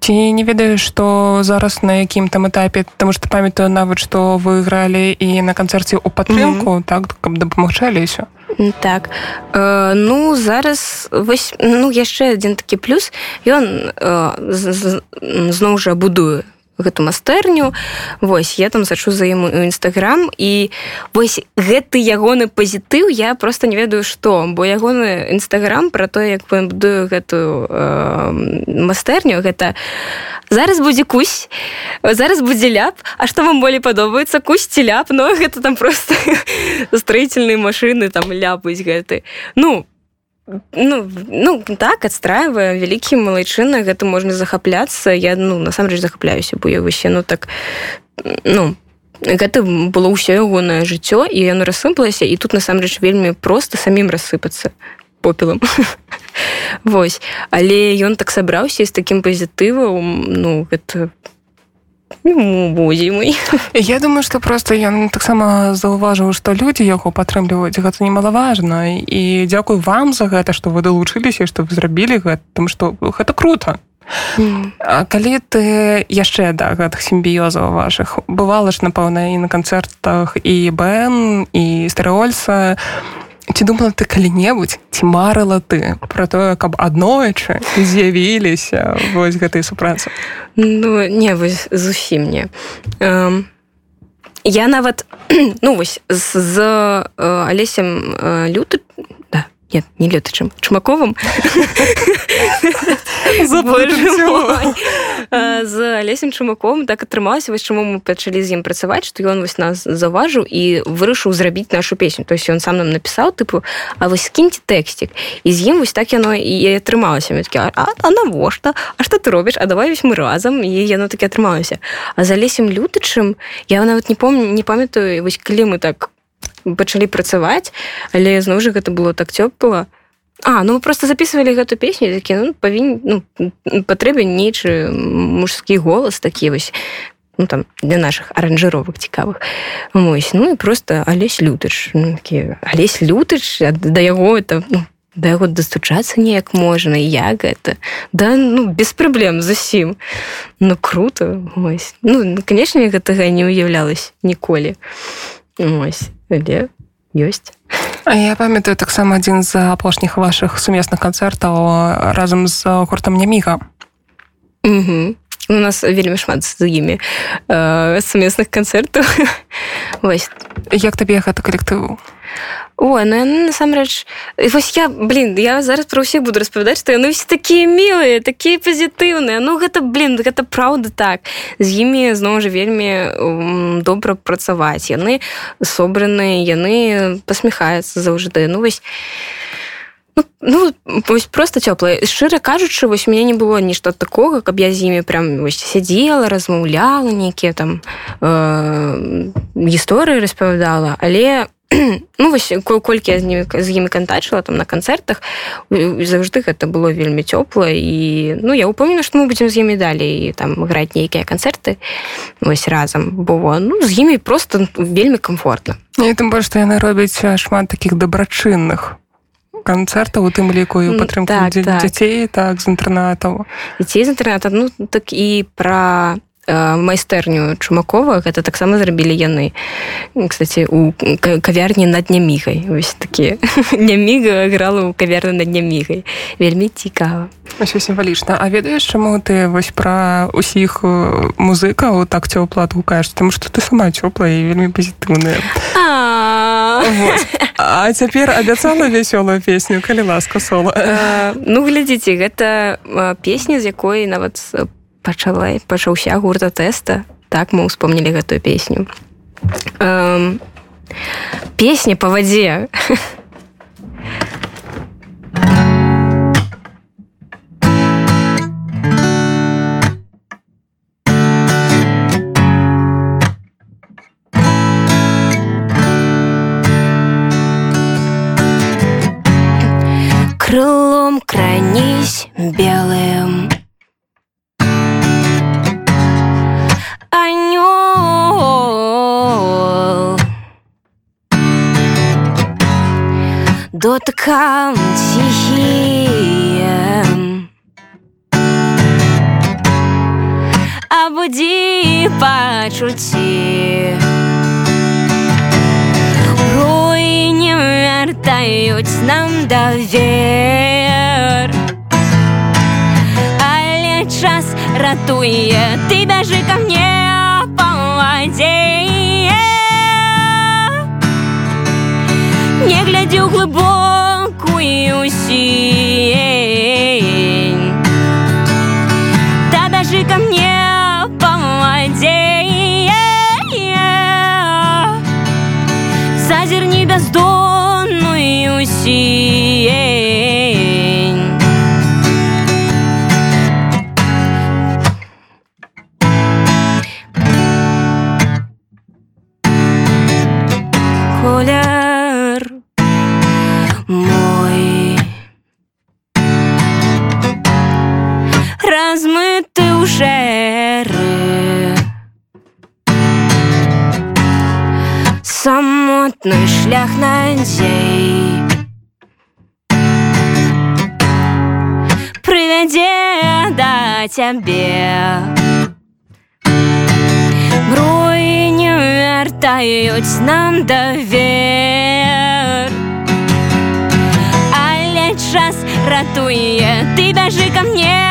[0.00, 2.84] Ці не ведаеш што зараз на якім там этапе?
[2.96, 6.84] Таму што памятаю нават што вы гралі і на канцэрце ў падтрымку mm -hmm.
[6.84, 8.26] так каб дапамагчаліся
[8.80, 9.10] так.
[9.52, 13.12] Э, ну зараз вось ну яшчэ адзін такі плюс.
[13.46, 15.00] Ён э,
[15.52, 16.42] зноў жа будуе
[16.80, 17.72] гэту майстэрню.
[18.20, 20.70] Восьось я там сачу за ім у нстаграм і
[21.12, 26.48] вось гэты ягоны пазітыў я просто не ведаю што бо ягоны нстаграм про то як
[26.48, 28.32] будую гэтую э,
[28.66, 29.74] майстэрню гэта
[30.50, 31.48] зараз будзе кусь
[32.02, 35.10] зараз будзе ляп А што вам болей падобаецца кусці ляп?
[35.10, 36.14] Но гэта там просто
[36.96, 39.22] строительные машины там ляпаюць гэты.
[39.54, 39.86] Ну
[40.72, 46.80] ну ну так адстраивая вялікі малайчына гэта можна захапляцца я ну насамрэч захапляюся бо я
[46.80, 47.48] высе ну так
[48.44, 48.74] ну
[49.20, 54.72] гэта было ўсё ягонае жыццё і яно рассыпалася і тут насамрэч вельмі просто самім рассыпацца
[55.20, 55.60] попелам
[56.84, 57.20] Вось
[57.50, 61.10] але ён так сабраўся з такім пазітывам ну гэта
[62.24, 63.36] будзе мой.
[63.74, 69.00] Я думаю что просто ён таксама заўважыў што людзі яго падтрымліваюць гэта немалаважна.
[69.00, 73.32] І дзякуй вам за гэта што вы далучыліся што вы зрабілі гэта там што гэта
[73.32, 73.78] круто.
[74.38, 74.72] Mm.
[75.06, 81.46] калі ты яшчэ да гэтых сімбіёзаў вашых бывала ж напэўна і на канцэртах і бэн
[81.54, 82.74] і стэрэольса
[83.52, 90.10] ці думала ты калі-небудзь ці марыла ты про тое каб аднойчы з'явіліся вось гэтай супрацы?
[90.56, 92.48] Ну не вось зусім не.
[93.00, 93.44] Um,
[94.44, 95.06] я нават
[95.62, 96.58] ну вось з, з
[97.16, 98.80] uh, алесем uh, люты
[99.72, 101.16] нет не летачым чмаковым
[105.64, 109.58] з алесем чумаком так атрымалася вось чаму мы пачалі з ім працаваць што ён вось
[109.58, 112.24] нас заўважыў і вырашыў зрабіць нашу песню.
[112.24, 113.62] То есть ён сам нам напісаў тыпу
[113.98, 115.10] А вось скіньце тэксцік
[115.44, 118.74] і з ім вось так яно і атрымалася такі а, а навошта?
[118.96, 121.78] А што ты робіш А давай вось мы разам і яно такі атрымалася
[122.16, 123.36] А за алесем лютычым
[123.68, 126.10] я нават не помню не памятаю вось калі мы так
[126.64, 127.72] пачалі працаваць
[128.12, 129.86] але зноў жа гэта было так цёпла.
[130.42, 133.52] А ну просто записывалі гэту песню такі ну, павінен ну,
[133.84, 136.72] патрэбен нейчы мужскі голас такі вось
[137.36, 139.40] ну, там для наших аранжыровак цікавых.
[139.92, 142.18] Мойсь ну і просто алесь лютыч ну,
[142.62, 144.84] алесь лютыч да яго это ну,
[145.14, 147.76] да яго дастучацца неяк можна як гэта
[148.12, 149.96] да ну без праблем зусім.
[150.60, 154.76] Ну круто ось ну конечно гэтага не уяўлялась ніколі.
[155.58, 156.68] Ось але
[157.14, 157.52] ёсць
[158.06, 163.58] я памятаю таксама адзін з апошніх вашых сумесных канцэртаў разам з гуртам няміга
[164.64, 165.16] угу.
[165.48, 166.98] у нас вельмі шмат з імі
[167.48, 169.04] э, сумесных канцэртаў
[170.72, 171.98] як табе гэта калектыву
[172.80, 174.06] О, ну яны насамрэч
[174.52, 178.56] вось я блин я зараз пра ўсіх буду распавядаць што яны ўсе такія мілыя такія
[178.56, 181.20] пазітыўныя ну гэта блин гэта праўда так.
[181.60, 184.88] З імі зноў жа вельмі добра працаваць.
[184.88, 185.20] Яны
[185.60, 188.48] собраныя яны пасміхаюцца заўжды.
[188.48, 188.80] Ну вось
[190.16, 190.72] ну, ну
[191.06, 195.02] вось просто цёплая шчыра кажучы вось мяне не было нішто такога каб я з імі
[195.02, 197.82] прям вось сядзела размаўляла нейкія там
[198.20, 200.96] э, гісторыі распавядала.
[200.96, 201.48] Але я
[202.18, 205.22] ну вось колькі я з ними з імі кантачыла там на канцэртах
[205.70, 210.32] заўжды гэта было вельмі цёпла і ну я упомніна што мы будзем з імі далей
[210.34, 211.78] там граць нейкія канцэрты
[212.40, 217.14] вось разам бо ну з імі просто вельмі комфортна і тым больш што яны робяць
[217.38, 218.98] шмат таких дабрачынных
[219.62, 222.58] канцэртаў у тым ліку і падтрымку так, дзяцей так.
[222.58, 223.46] так з інтэрнатаў
[223.78, 226.18] дзяцей з інтэрната ну так і пра
[226.76, 229.52] майстэрню чумакова гэта таксама зрабілі яны.
[230.28, 230.92] Кстати у
[231.40, 232.66] кавярні над нямігай.
[232.68, 233.38] Вось такі
[233.72, 236.04] няміга грала ў кавярны над нямігай.
[236.38, 237.28] Вельмі цікава.
[237.60, 238.38] Сімвалічна.
[238.40, 240.80] А ведаеш чаму ты вось пра усіх
[241.36, 243.08] музыкаў так цёпла адгукаеш?
[243.12, 245.38] Тому что ты сама цёплая і вельмі пазітыўная.
[245.76, 246.82] А!
[247.92, 250.72] Цяпер абяцала вясёлую песню калі ласка сола
[251.36, 252.78] ну глядзіце гэта
[253.22, 258.86] песня з якой нават по пачала пачаўся гурта тэста так мы успомнілі гэтую песню.
[259.78, 260.40] Эм,
[261.56, 262.68] песня па вадзе
[294.30, 296.30] дотыкам тихим
[300.88, 303.96] Абудзі пачуці
[306.54, 309.90] Руі не вяртаюць нам давер
[313.42, 316.92] Але час ратуе ты бяжы ко мне
[317.58, 317.68] па
[317.98, 318.54] вадзе
[322.70, 323.79] не глядзі ў
[325.30, 325.70] глыбокую
[326.50, 327.02] сень
[329.52, 330.56] да дажы ко мне
[331.20, 332.18] па вадзе
[336.28, 338.66] зазерні бяздонную
[374.10, 375.22] цябе
[377.70, 382.74] Бруі не вяртаюць нам давер
[384.50, 388.02] Але час ратуе ты бяжы ко мне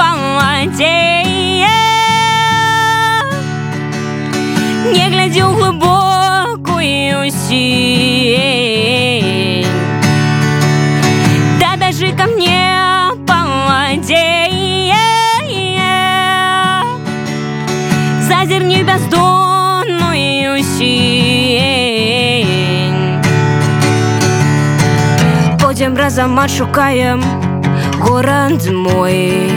[0.00, 0.96] па вадзе
[4.96, 9.03] Не глядзі глыбокую сень
[18.93, 22.09] зазірні бяздонную сінь
[25.61, 27.23] Пойдем разом отшукаем
[27.99, 29.51] город мой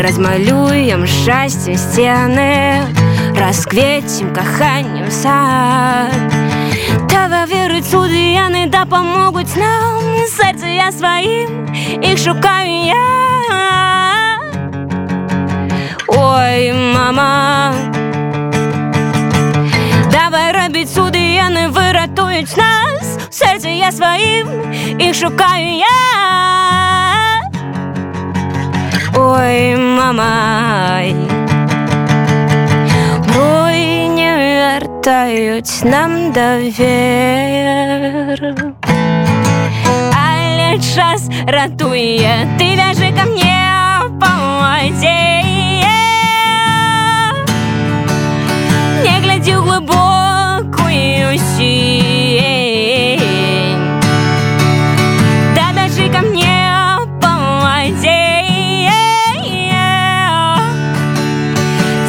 [0.00, 2.82] Размалюем счастье стены
[3.36, 6.12] Раскветим каханнем сад
[7.10, 11.66] Давай верить цуды, яны дапамогуць нам Сердце я своим,
[12.02, 14.15] их шукаю я
[16.07, 17.73] Ой, мама.
[20.11, 23.17] Давай рабіць цуды, яны выратуюць нас.
[23.29, 25.87] Сердце я своим, их шукаю я.
[29.15, 31.01] Ой, мама.
[33.35, 36.77] Ой, не вяртаюць нам давер
[40.15, 43.61] Але час ратуе ты вяжы ко мне
[44.19, 44.29] по
[44.59, 45.36] воде
[49.77, 53.21] глядзі ў глыбокую сень.
[55.55, 57.27] Да бяжы ко мне по
[57.61, 58.23] воде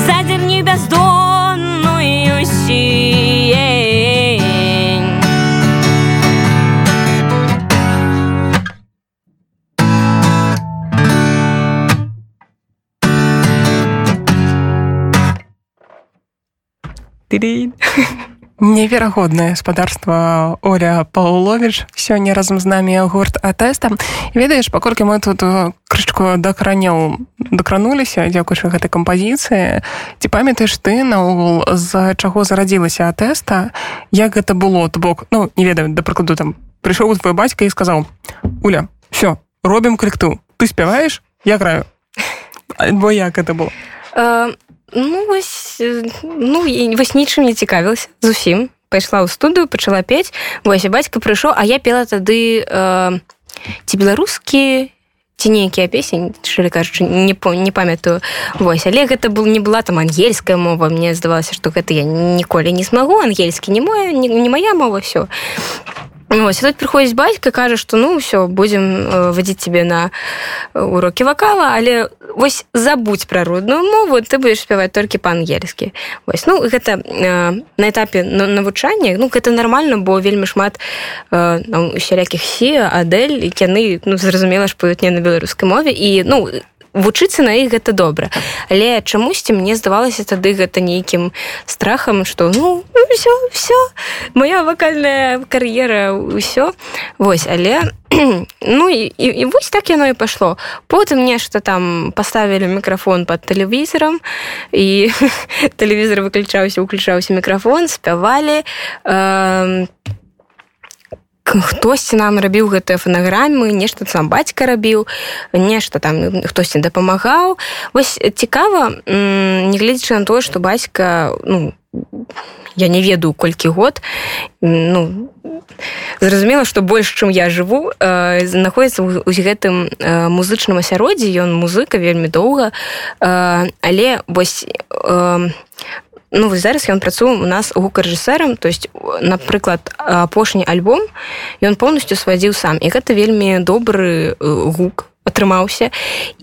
[0.06, 3.17] Зазірні бяздонную сень
[17.38, 17.74] Тырын.
[18.60, 23.94] Неверагоднае спадарства Оля Паўловіч сёння разам з намі гурт атэста
[24.34, 29.78] ведаеш паколькі мы тут э, крышку да кранёў дакрануліся дзякуючы гэтай кампазіцыі
[30.18, 33.70] ці памятаеш ты наогул з-за чаго зарадзілася атэста
[34.10, 34.90] як гэта было?
[34.90, 38.10] То бок ну не ведаю да прыкладу там прыйшоў твой бацька і сказаў
[38.66, 40.42] Уля все робім калектыў.
[40.58, 41.86] Ты спяваеш я граю
[42.90, 43.70] бо як это было?
[44.18, 44.50] Э,
[44.92, 46.64] Ну вось э, ну
[46.96, 48.70] вось нічым не цікавілася зусім.
[48.88, 50.32] Пайшла ў студыю пачала пець.
[50.64, 53.20] Вось і бацька прыйшоў а я пела тады э,
[53.84, 54.88] ці беларускі
[55.38, 58.20] ці нейкія песень шчыры кажучы не не памятаю.
[58.58, 60.88] Вось але гэта был не была там ангельская мова.
[60.88, 65.00] Мне здавалася што гэта я ніколі не смагу ангельскі не мой не, не моя мова
[65.00, 65.28] все
[66.28, 70.12] Ось, тут прыходзіць бацька кажа што ну ўсё будзем э, вадзіць тебе на
[70.76, 75.96] урокі вакала але вось забудь пра родную мову ты будешь спяваць толькі па-ангельскі
[76.28, 80.76] вось ну гэта э, на этапе навучання ну гэта нармальна бо вельмі шмат
[81.32, 81.64] э,
[81.96, 85.90] усялякіх сі адель яны ну зразумела ж поют не на беларускай мове.
[85.90, 86.48] І ну
[86.92, 88.30] вучыцца на іх гэта добра.
[88.68, 91.32] Але чамусьці мне здавалася тады гэта нейкім
[91.66, 93.74] страхам что ну все все
[94.34, 96.72] моя вакальная кар'ера ўсё
[97.18, 97.92] вось але
[98.60, 103.40] ну і, і, і вось так яно і пайшло потым нешта там поставілі мікрафон под
[103.40, 104.20] тэлевізорам
[104.72, 105.10] і
[105.76, 108.64] тэлевізор выключаўся уключаўся мікрафон спявалі
[109.04, 109.86] э,
[111.48, 115.06] хтосьці нам рабіў гэтыя фанаграмы нешта сам бацька рабіў
[115.52, 117.56] нешта там хтосьці дапамагаў.
[117.92, 121.72] Вось цікава нягледзячы на тое што бацька ну
[122.76, 124.02] я не ведаю колькі год
[124.60, 125.30] ну
[126.20, 131.30] зразумела што больш чым я жыву э, знаходіцца ў гэтым э, музычным асяроддзі.
[131.30, 132.72] Ён музыка вельмі доўга
[133.20, 135.48] э, але вось э,
[136.30, 138.88] ну вось зараз ён працуе у нас гукарэжысэрам то есть
[139.20, 141.00] напрыклад апошні альбом
[141.60, 142.76] ён поўнасцю свадзіў сам.
[142.78, 145.90] І гэта вельмі добры гук атрымаўся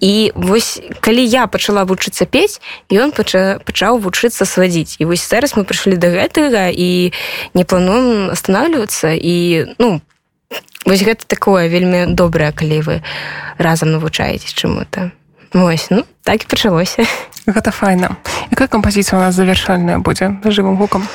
[0.01, 4.97] і вось калі я пачала вучыцца пець ён пача, пачаў вучыцца свадзіць.
[5.01, 7.13] І вось зараз мы прыйшлі да гэтага і
[7.53, 9.13] не плануем останавливаться.
[9.13, 10.01] І ну
[10.85, 12.95] вось гэта такое вельмі добрае калі вы
[13.57, 15.11] разам навучаетесь чаму-то
[15.53, 17.05] Вось ну так і пачалося
[17.45, 18.17] гэта файна.
[18.51, 21.07] Якая кампазіцыя у нас завяршальная будзе жывым гукам?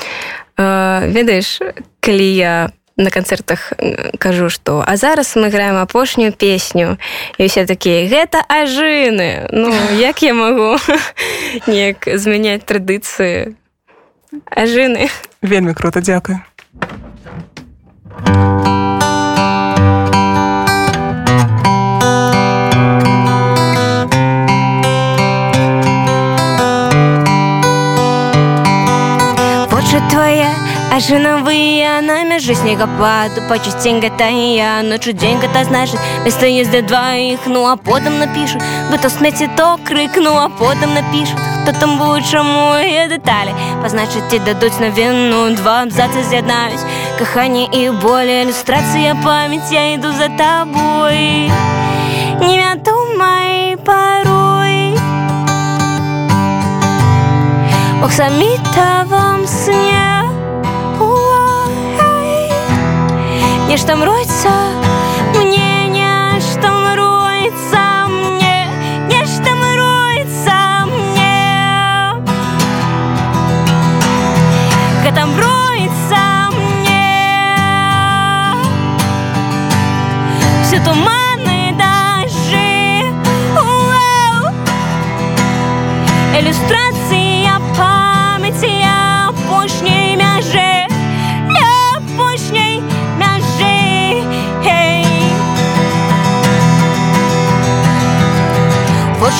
[0.57, 1.59] Э, ведаеш
[1.99, 3.73] калі я на канцэртах
[4.19, 6.97] кажу што а зараз мы граем апошнюю песню
[7.37, 9.47] і все такія гэта ажыны!
[9.51, 10.77] Ну як я магу?
[11.67, 13.55] Неяк змяняць традыцыі.
[14.47, 15.09] Ажыны.
[15.41, 16.39] Вельмі круто дзякую.
[18.23, 19.20] твоя
[31.01, 37.73] ажынавыя на мяжы снегападу пачасценька тая ночу дзень гэта значыць место езды дваіх ну а
[37.75, 43.07] потым напішут бы то смеці то крыкну а потым напішут хто там будет чаму я
[43.09, 46.85] дэталі пазначыць ці дадуць на віну два абзацы з'яднаюць
[47.17, 51.49] каханне і более ілюстрацыя памяць я іду за табой
[52.45, 54.93] не вядомай парой
[58.05, 60.10] аксамітавым сне нешта мроецца мне
[63.71, 64.51] нешта мроецца
[65.33, 68.57] мне нешта мроецца мне
[75.05, 76.21] гэта мроецца
[76.57, 77.07] мне.
[80.65, 82.69] Все туманы дажы
[86.37, 86.90] ілюстрацыя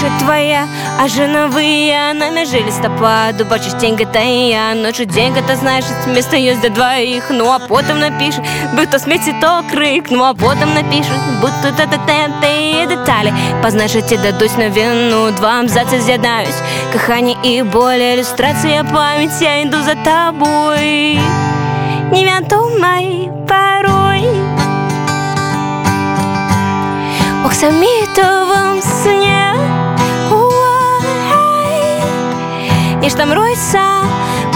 [0.02, 6.10] Вочы твоя ажынавыя на мяжы лістападу бачыш дзень гэта і я ночы дзень гэта значыць
[6.10, 8.40] места ёсць для дваіх ну а потым напіш
[8.74, 13.30] бы то смеці то крык ну а потым напішуць будто тыя дэталі
[13.62, 19.94] пазначыць і дадуць навіну два абзацы з'ядаюць каханне і более ілюстрацыя памяць я іду за
[20.02, 21.22] табой
[22.10, 24.26] невядомай парой
[27.46, 29.51] у аксамітавым сне нешта мроецца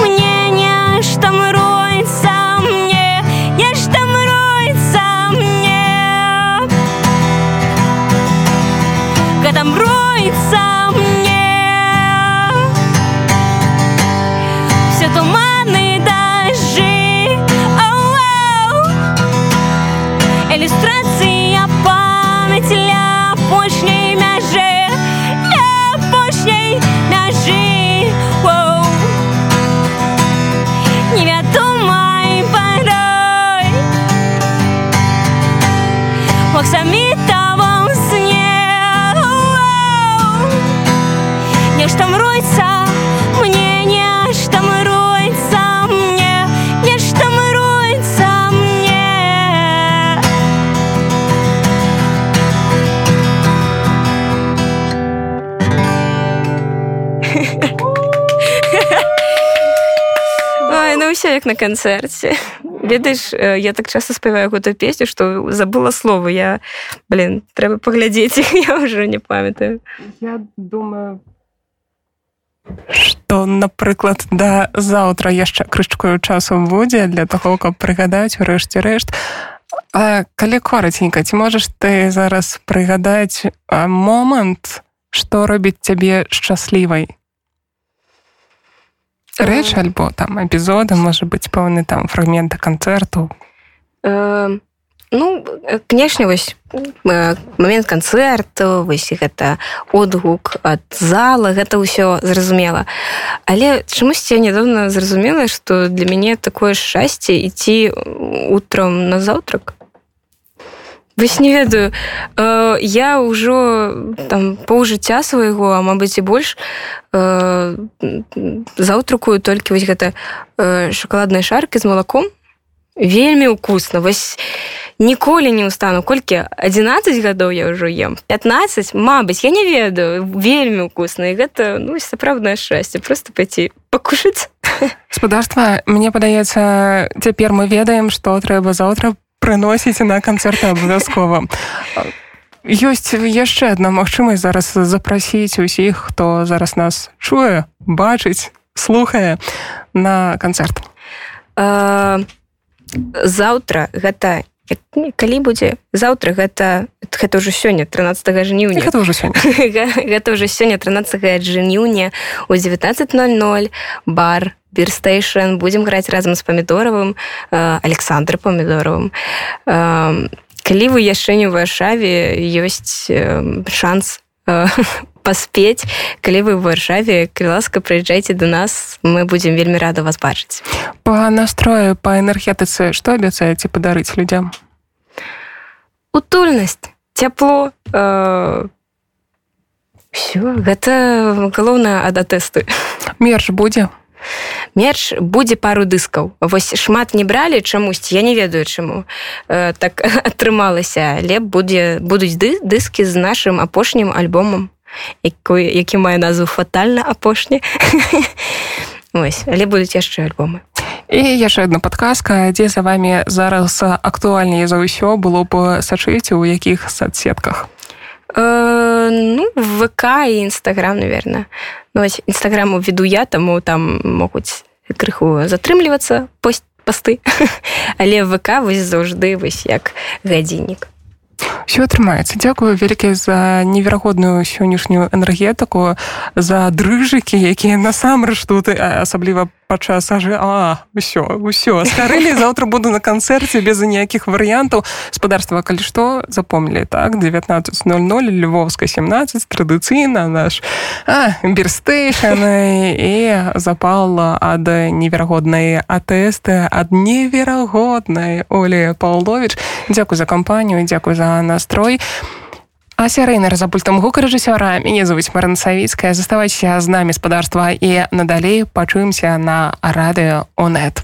[0.01, 2.31] мне нешта мроецца
[2.61, 3.23] мне
[3.57, 5.85] нешта мроецца мне.
[9.41, 10.74] Гэта мроецца мне
[61.45, 62.33] як на канцэрце
[62.83, 66.59] ведаеш э, я так часто спяваю гэтую песню што забыла словы я
[67.09, 69.79] блин трэба паглядзець іх я ўжо не памятаю.
[70.21, 71.21] Я думаю
[72.89, 79.13] што напрыклад да заўтра яшчэ крышкаю часу будзе для таго каб прыгадаць урэшце рэшт
[79.93, 87.09] А калі кораценька ці можаш ты зараз прыгадаць а, момант што робіць цябе шчаслівай
[89.39, 93.29] рэч альбо там эпізоды можа быць пэўны там фрагменты канцэрту.
[94.03, 94.57] Э,
[95.11, 95.45] ну
[95.87, 99.57] канешне вось э, момент канцэрту вось гэта
[99.91, 102.85] одгук ад зала гэта ўсё зразумела.
[103.45, 107.91] Але чамусьці я нядаўна зразумела што для мяне такое шчасце ісці
[108.51, 109.75] утром на заўтрак
[111.17, 111.91] вось не ведаю.
[112.37, 116.57] Э, я ўжо там паўжыцця свайго а мабыць і больш
[117.13, 117.75] э,
[118.77, 120.13] заўтракую толькі вось гэта
[120.57, 122.27] э, шакаладныя шаркі з малаком.
[122.95, 123.99] Вельмі ўкусна.
[123.99, 124.39] Вось
[124.99, 125.99] ніколі не ўстану.
[126.03, 126.47] Колькі?
[126.55, 128.15] 11 гадоў я ўжо ем?
[128.27, 130.23] 15 Мабыць я не ведаю.
[130.23, 131.31] Вельмі ўкусна.
[131.31, 132.99] І гэта ну сапраўднае шчасце.
[132.99, 134.47] Просто пайти пакушаць
[135.09, 139.15] спадарства мне падаецца цяпер мы ведаем што трэба заўтра
[139.45, 141.45] прыносіць на канцэрты абавязкова.
[142.65, 149.37] Ёсць яшчэ адна магчымасць зараз запрасіць усіх хто зараз нас чуе бачыць слухае
[149.93, 150.81] на канцэрт.
[151.55, 152.25] Э,
[153.23, 158.81] заўтра гэта як- калі будзе заўтра гэта гэта ўжо сёння 13 жніўня.
[158.81, 159.37] Гэта ўжо сёння.
[160.09, 162.11] Гэта ўжо сёння 13 жніўня
[162.49, 163.69] у 19:00
[164.05, 167.15] бар бирстейшн будзем граць разам з памідоровым
[167.51, 169.11] александр памідоровым
[170.65, 174.65] калі вы яшчэ не ў варшаве ёсць э, шанс э,
[175.21, 175.85] паспець
[176.25, 177.29] калі вы в варшаве.
[177.29, 178.97] Калі ласка прыязджайце до нас.
[179.05, 180.65] Мы будзем вельмі рада вас бачыць
[181.05, 184.49] па настрою па энергетыцы што абяцаеце падарыць людзям
[186.13, 188.65] утульнасць цяпло э,
[190.09, 192.65] все гэта галоўна ада тэсты
[193.19, 193.89] мерч будзе
[194.75, 196.31] мерч будзе пару дыскаў.
[196.41, 199.05] Вось шмат не бралі чамусьці я не ведаю чаму
[199.47, 204.69] э, так атрымалася але будзе будуць ды дыскі з нашим апошнім альбомам
[205.23, 207.61] якой які мае назву фатальна апошні
[209.13, 210.61] ось але будуць яшчэ альбомы.
[211.09, 216.41] І яшчэ одна падказка дзе за вами зараз актуальней за ўсё было б сачыць у
[216.45, 217.69] якіх соцсетках
[218.35, 221.45] Э, ну, ВК і Інстаграм, наверное.
[221.93, 224.65] Ну, вось інстаграму веду я, таму там могуць
[224.97, 227.19] крыху затрымлівацца пост пасты.
[227.97, 229.91] Але ВК вось заўжды вось як
[230.23, 230.87] гадзіннік.
[231.65, 235.97] Все атрымаецца дзякую вялікія за неверагодную сённяшнюю энергетыку
[236.35, 243.01] за дрыжыкі якія насамрэч тут асабліва падчас ажы а ўсё ўсё старылі заўтра буду на
[243.01, 247.81] канцэрце без ніякіх варыянтаў спадарства калі што запомнілі так 1900
[248.29, 250.61] львовска 17 традыцыйна наш
[251.41, 253.15] берстэйшаны і
[253.57, 259.57] запала ад неверагоднай атэсты ад неверагоднай Олі Паўлович
[259.89, 261.99] Дякую за кампанію дзякую за настрой.
[261.99, 262.44] а
[262.95, 266.13] Ася Рэйнер за пультам гукарэжысёра мяне завуць Марна Савіцкая.
[266.13, 267.71] Заставайся з намі спадарства.
[267.71, 271.03] І надалей пачуемся на радыё Онет.